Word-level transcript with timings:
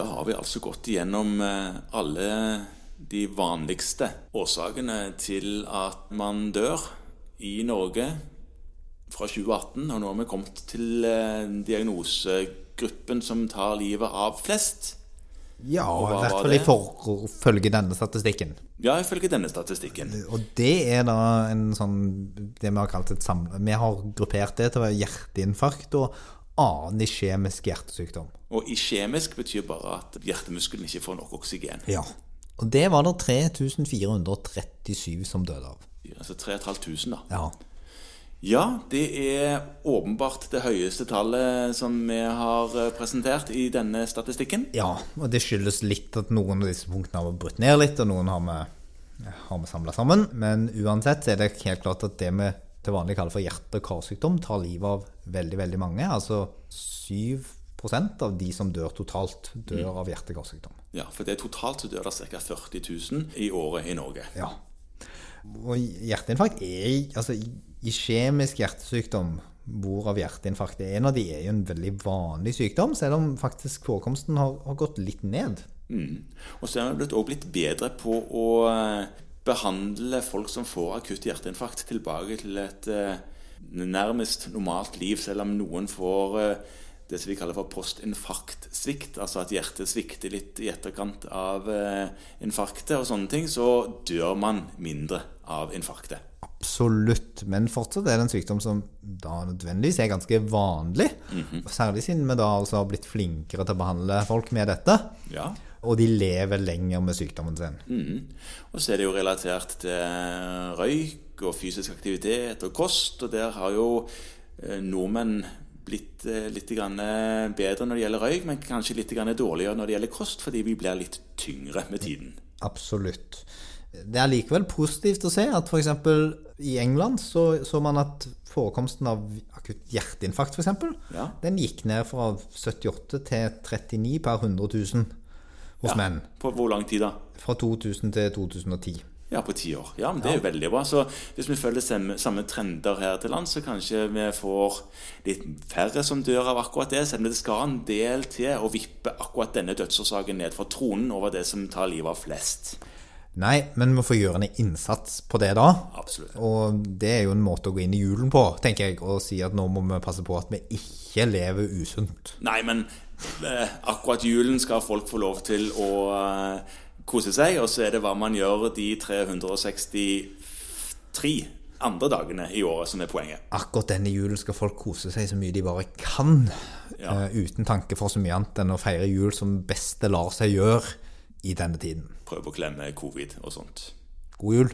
da 0.00 0.06
har 0.06 0.24
vi 0.24 0.36
altså 0.36 0.62
gått 0.64 0.88
igjennom 0.88 1.40
eh, 1.44 1.80
alle 1.98 2.28
de 3.10 3.26
vanligste 3.36 4.08
årsakene 4.36 5.12
til 5.20 5.66
at 5.66 6.08
man 6.16 6.48
dør 6.56 6.80
i 7.44 7.60
Norge 7.68 8.06
fra 9.12 9.28
2018. 9.28 9.84
Og 9.90 10.00
nå 10.00 10.08
har 10.08 10.16
vi 10.22 10.28
kommet 10.30 10.62
til 10.70 11.04
eh, 11.04 11.44
diagnosegruppen 11.68 13.20
som 13.24 13.44
tar 13.52 13.76
livet 13.80 14.08
av 14.08 14.40
flest. 14.40 14.94
Ja, 15.68 15.84
i 15.84 16.08
hvert 16.08 16.32
fall 16.32 16.54
i 17.60 17.60
det? 17.60 17.72
denne 17.76 17.96
statistikken. 17.96 18.56
Ja, 18.80 18.96
ifølge 19.02 19.28
denne 19.28 19.50
statistikken. 19.52 20.14
Og 20.32 20.48
det 20.56 20.76
er 20.88 21.04
da 21.04 21.18
en 21.52 21.74
sånn 21.76 21.98
Det 22.56 22.70
vi 22.70 22.78
har 22.78 22.88
kalt 22.88 23.12
et 23.12 23.24
samle... 23.24 23.60
Vi 23.60 23.76
har 23.76 23.98
gruppert 24.16 24.56
det 24.56 24.70
til 24.72 24.80
å 24.80 24.86
være 24.86 24.96
hjerteinfarkt 25.02 25.98
og 26.00 26.16
annen 26.60 27.00
iskjemisk 27.06 27.66
hjertesykdom. 27.70 28.28
Og 28.50 28.60
iskjemisk 28.72 29.36
betyr 29.38 29.62
bare 29.68 29.88
at 30.00 30.10
hjertemuskelen 30.26 30.84
ikke 30.88 31.04
får 31.04 31.16
nok 31.20 31.30
oksygen. 31.40 31.80
Ja. 31.90 32.02
Og 32.60 32.66
det 32.72 32.86
var 32.92 33.02
det 33.06 33.14
3437 33.22 35.24
som 35.28 35.40
døde 35.48 35.66
av. 35.70 35.78
Altså 36.18 36.34
3500, 36.36 37.14
da. 37.14 37.18
Ja. 37.32 37.46
Ja, 38.40 38.80
det 38.88 39.02
er 39.20 39.58
åpenbart 39.84 40.46
det 40.48 40.62
høyeste 40.64 41.04
tallet 41.04 41.76
som 41.76 41.92
vi 42.08 42.22
har 42.24 42.72
eh, 42.72 42.88
presentert 42.96 43.50
i 43.52 43.66
denne 43.72 44.06
statistikken. 44.08 44.64
ja. 44.72 44.94
Og 45.20 45.28
det 45.28 45.42
skyldes 45.44 45.82
litt 45.84 46.16
at 46.16 46.30
noen 46.32 46.64
av 46.64 46.68
disse 46.70 46.88
punktene 46.88 47.20
har 47.20 47.36
brutt 47.36 47.60
ned 47.60 47.76
litt, 47.82 48.00
og 48.00 48.08
noen 48.08 48.28
har 48.32 48.40
vi, 48.46 48.56
har 49.50 49.58
vi 49.60 49.66
samla 49.68 49.92
sammen. 49.92 50.24
Men 50.32 50.70
uansett 50.72 51.24
så 51.24 51.30
er 51.34 51.38
det 51.42 51.60
helt 51.66 51.82
klart 51.84 52.04
at 52.08 52.16
det 52.20 52.32
vi 52.32 52.48
til 52.84 52.96
vanlig 52.96 53.16
kaller 53.18 53.34
for 53.34 53.44
hjerte- 53.44 53.80
og 53.80 53.86
karsykdom, 53.86 54.38
tar 54.42 54.62
livet 54.62 54.88
av 54.88 55.06
veldig, 55.34 55.58
veldig 55.60 55.80
mange. 55.80 56.06
Altså 56.06 56.42
7% 56.72 58.24
av 58.26 58.38
de 58.40 58.50
som 58.56 58.72
dør 58.72 58.94
totalt, 58.96 59.52
dør 59.54 60.00
av 60.02 60.08
hjerte- 60.10 60.34
og 60.34 60.42
karsykdom. 60.42 60.78
Ja, 60.96 61.06
for 61.12 61.26
det 61.26 61.36
er 61.36 61.42
totalt 61.44 61.84
så 61.84 61.92
dør 61.92 62.08
det 62.08 62.16
ca. 62.32 62.40
40 62.40 62.82
000 63.12 63.26
i 63.36 63.50
året 63.50 63.90
i 63.90 63.96
Norge. 63.98 64.24
Ja. 64.36 64.50
Og 65.64 65.76
hjerteinfarkt 65.78 66.60
er 66.64 67.16
altså 67.16 67.36
i 67.36 67.92
kjemisk 67.94 68.60
hjertesykdom, 68.60 69.38
hvorav 69.80 70.18
hjerteinfarkt 70.18 70.80
er 70.84 70.96
en 70.98 71.08
av 71.08 71.14
de, 71.16 71.28
er 71.32 71.44
jo 71.46 71.54
en 71.54 71.66
veldig 71.68 71.92
vanlig 72.02 72.56
sykdom, 72.58 72.96
selv 72.98 73.16
om 73.16 73.28
faktisk 73.40 73.86
forekomsten 73.88 74.40
har, 74.40 74.56
har 74.66 74.80
gått 74.80 74.98
litt 75.00 75.22
ned. 75.22 75.62
Og 76.60 76.68
så 76.70 76.82
er 76.82 76.94
vi 76.94 77.06
også 77.06 77.24
blitt 77.26 77.46
bedre 77.52 77.90
på 77.98 78.14
å 78.14 78.46
eh, 78.70 79.19
behandle 79.46 80.20
folk 80.24 80.50
som 80.52 80.66
får 80.68 80.98
akutt 80.98 81.26
hjerteinfarkt, 81.28 81.86
tilbake 81.88 82.40
til 82.42 82.60
et 82.60 82.88
eh, 82.92 83.20
nærmest 83.70 84.50
normalt 84.54 85.00
liv, 85.00 85.20
selv 85.20 85.44
om 85.46 85.56
noen 85.58 85.88
får 85.90 86.38
eh, 86.40 86.78
det 87.10 87.18
som 87.18 87.32
vi 87.32 87.36
kaller 87.38 87.56
for 87.56 87.70
postinfarktsvikt, 87.72 89.18
altså 89.18 89.42
at 89.42 89.52
hjertet 89.54 89.90
svikter 89.90 90.30
litt 90.30 90.60
i 90.62 90.70
etterkant 90.70 91.26
av 91.34 91.66
eh, 91.72 92.10
infarktet 92.44 93.00
og 93.00 93.08
sånne 93.08 93.30
ting, 93.32 93.48
så 93.50 93.66
dør 94.06 94.36
man 94.38 94.66
mindre 94.78 95.24
av 95.50 95.74
infarktet. 95.74 96.28
Absolutt, 96.60 97.42
men 97.50 97.66
fortsatt 97.72 98.06
er 98.06 98.20
det 98.20 98.26
en 98.26 98.30
sykdom 98.30 98.60
som 98.62 98.82
da 99.00 99.40
nødvendigvis 99.48 99.98
er 100.04 100.10
ganske 100.12 100.42
vanlig. 100.52 101.08
Særlig 101.72 102.04
siden 102.04 102.28
vi 102.28 102.36
da 102.38 102.50
altså 102.60 102.82
har 102.82 102.88
blitt 102.90 103.08
flinkere 103.08 103.64
til 103.64 103.74
å 103.74 103.80
behandle 103.80 104.20
folk 104.28 104.52
med 104.56 104.68
dette. 104.70 104.96
Ja. 105.32 105.48
Og 105.82 105.96
de 105.96 106.06
lever 106.10 106.60
lenger 106.60 107.00
med 107.00 107.16
sykdommen 107.16 107.56
sin. 107.56 107.78
Mm. 107.88 108.26
Og 108.72 108.82
så 108.82 108.92
er 108.92 109.00
det 109.00 109.06
jo 109.06 109.14
relatert 109.16 109.78
til 109.80 110.76
røyk 110.76 111.40
og 111.48 111.56
fysisk 111.56 111.94
aktivitet 111.94 112.66
og 112.66 112.74
kost, 112.76 113.22
og 113.24 113.32
der 113.32 113.54
har 113.56 113.72
jo 113.72 113.86
eh, 114.60 114.82
nordmenn 114.84 115.38
blitt 115.86 116.26
eh, 116.28 116.50
litt 116.52 116.68
grann 116.76 117.00
eh, 117.00 117.48
bedre 117.56 117.86
når 117.88 117.96
det 117.96 118.04
gjelder 118.04 118.24
røyk, 118.26 118.46
men 118.50 118.60
kanskje 118.62 118.98
litt 119.00 119.14
grann 119.16 119.32
dårligere 119.36 119.78
når 119.78 119.88
det 119.88 119.96
gjelder 119.96 120.14
kost, 120.18 120.44
fordi 120.44 120.62
vi 120.66 120.76
blir 120.78 120.98
litt 121.00 121.20
tyngre 121.40 121.86
med 121.88 122.04
tiden. 122.04 122.34
Absolutt. 122.66 123.40
Det 123.90 124.20
er 124.20 124.28
likevel 124.30 124.68
positivt 124.70 125.24
å 125.26 125.32
se 125.32 125.48
at 125.50 125.72
f.eks. 125.72 125.88
i 126.62 126.76
England 126.78 127.18
så, 127.22 127.64
så 127.66 127.80
man 127.82 127.98
at 127.98 128.28
forekomsten 128.50 129.08
av 129.10 129.24
akutt 129.56 129.80
hjerteinfarkt 129.94 130.54
for 130.58 130.62
eksempel, 130.62 130.92
Ja. 131.14 131.30
den 131.42 131.58
gikk 131.58 131.84
ned 131.88 132.04
fra 132.06 132.34
78 132.36 133.22
til 133.30 133.48
39 133.64 134.20
per 134.22 134.44
100 134.44 134.70
000 134.76 135.08
hos 135.82 135.90
Ja. 135.90 135.96
menn. 135.96 136.20
På 136.38 136.50
hvor 136.52 136.68
lang 136.68 136.84
tid 136.88 137.00
da? 137.00 137.12
Fra 137.38 137.54
2000 137.54 138.12
til 138.12 138.30
2010. 138.30 139.02
Ja, 139.30 139.40
på 139.46 139.52
ti 139.54 139.74
år. 139.74 139.92
Ja, 139.96 140.10
men 140.12 140.22
det 140.22 140.30
er 140.32 140.38
jo 140.40 140.42
veldig 140.42 140.70
bra. 140.70 140.82
Så 140.84 141.04
hvis 141.36 141.48
vi 141.48 141.54
følger 141.54 141.80
samme, 141.80 142.18
samme 142.18 142.42
trender 142.42 142.98
her 142.98 143.16
til 143.16 143.30
land, 143.30 143.46
så 143.46 143.60
kanskje 143.62 144.08
vi 144.10 144.24
får 144.34 144.80
litt 145.26 145.44
færre 145.70 146.02
som 146.02 146.22
dør 146.26 146.48
av 146.50 146.58
akkurat 146.58 146.90
det, 146.90 147.04
selv 147.08 147.20
om 147.20 147.28
det 147.30 147.36
skal 147.38 147.62
en 147.68 147.76
del 147.86 148.24
til 148.24 148.58
å 148.58 148.70
vippe 148.72 149.12
akkurat 149.20 149.54
denne 149.54 149.74
dødsårsaken 149.78 150.36
ned 150.36 150.52
fra 150.52 150.64
tronen 150.64 151.12
over 151.12 151.30
det 151.30 151.46
som 151.46 151.68
tar 151.68 151.86
livet 151.86 152.10
av 152.10 152.18
flest. 152.18 152.78
Nei, 153.38 153.60
men 153.78 153.92
vi 153.94 154.02
får 154.02 154.16
gjøre 154.18 154.40
en 154.40 154.56
innsats 154.58 155.20
på 155.30 155.38
det 155.38 155.52
da. 155.54 155.68
Absolutt. 156.00 156.32
Og 156.42 156.80
det 156.98 157.12
er 157.20 157.22
jo 157.28 157.32
en 157.36 157.44
måte 157.46 157.70
å 157.70 157.72
gå 157.76 157.80
inn 157.84 157.94
i 157.94 158.00
julen 158.02 158.26
på, 158.32 158.42
tenker 158.60 158.88
jeg, 158.90 158.98
og 159.06 159.20
si 159.22 159.38
at 159.46 159.54
nå 159.54 159.68
må 159.70 159.80
vi 159.86 160.00
passe 160.02 160.22
på 160.26 160.34
at 160.38 160.50
vi 160.50 160.58
ikke 160.76 161.28
lever 161.30 161.68
usunt. 161.80 162.34
Nei, 162.42 162.58
men 162.66 162.82
eh, 163.46 163.68
akkurat 163.92 164.24
julen 164.26 164.58
skal 164.60 164.82
folk 164.82 165.06
få 165.08 165.18
lov 165.22 165.40
til 165.46 165.70
å 165.78 165.88
eh, 166.16 166.58
kose 167.06 167.32
seg, 167.32 167.60
og 167.62 167.68
så 167.70 167.82
er 167.86 167.90
det 167.96 168.02
hva 168.02 168.14
man 168.18 168.34
gjør 168.36 168.66
de 168.76 168.88
363 168.98 171.32
andre 171.80 172.08
dagene 172.12 172.44
i 172.52 172.60
året 172.66 172.88
som 172.90 173.00
er 173.00 173.08
poenget. 173.08 173.40
Akkurat 173.56 173.88
denne 173.94 174.10
julen 174.12 174.36
skal 174.36 174.54
folk 174.58 174.74
kose 174.82 175.08
seg 175.14 175.30
så 175.30 175.36
mye 175.38 175.54
de 175.54 175.62
bare 175.64 175.84
kan, 175.96 176.50
Ja. 177.00 177.14
eh, 177.30 177.38
uten 177.46 177.64
tanke 177.64 177.96
for 177.96 178.08
så 178.12 178.18
mye 178.20 178.34
annet 178.36 178.58
enn 178.60 178.74
å 178.74 178.76
feire 178.78 179.06
jul 179.08 179.32
som 179.32 179.62
best 179.64 180.00
det 180.02 180.10
lar 180.12 180.28
seg 180.34 180.50
gjøre 180.58 180.84
i 181.42 181.54
denne 181.56 181.80
tiden. 181.80 182.08
Prøve 182.28 182.50
å 182.50 182.54
klemme 182.54 182.92
covid 182.96 183.38
og 183.42 183.54
sånt. 183.54 183.90
God 184.38 184.56
jul! 184.58 184.72